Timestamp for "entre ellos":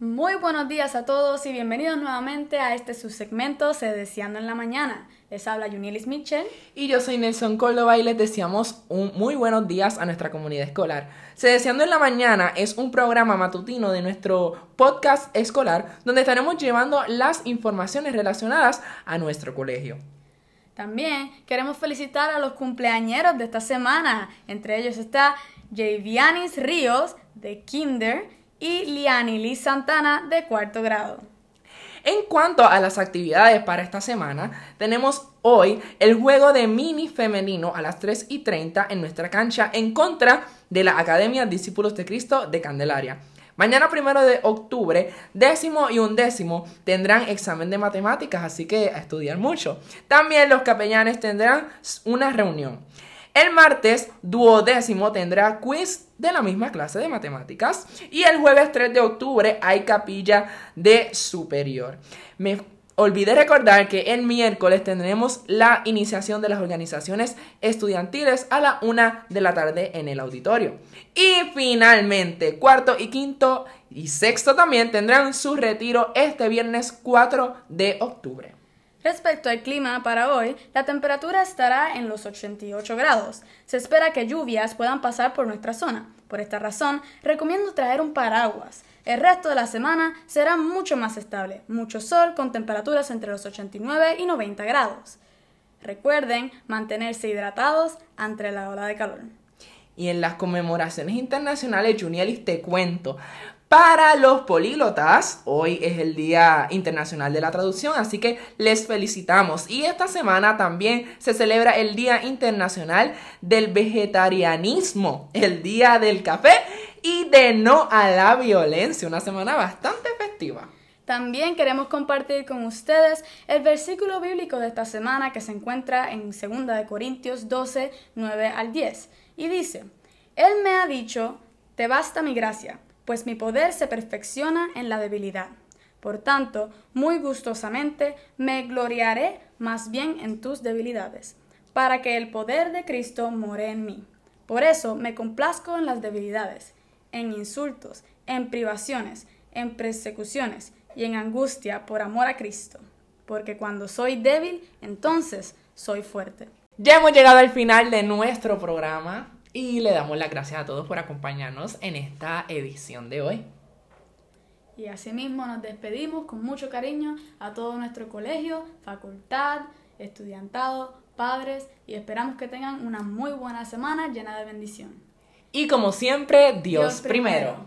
24.48-24.96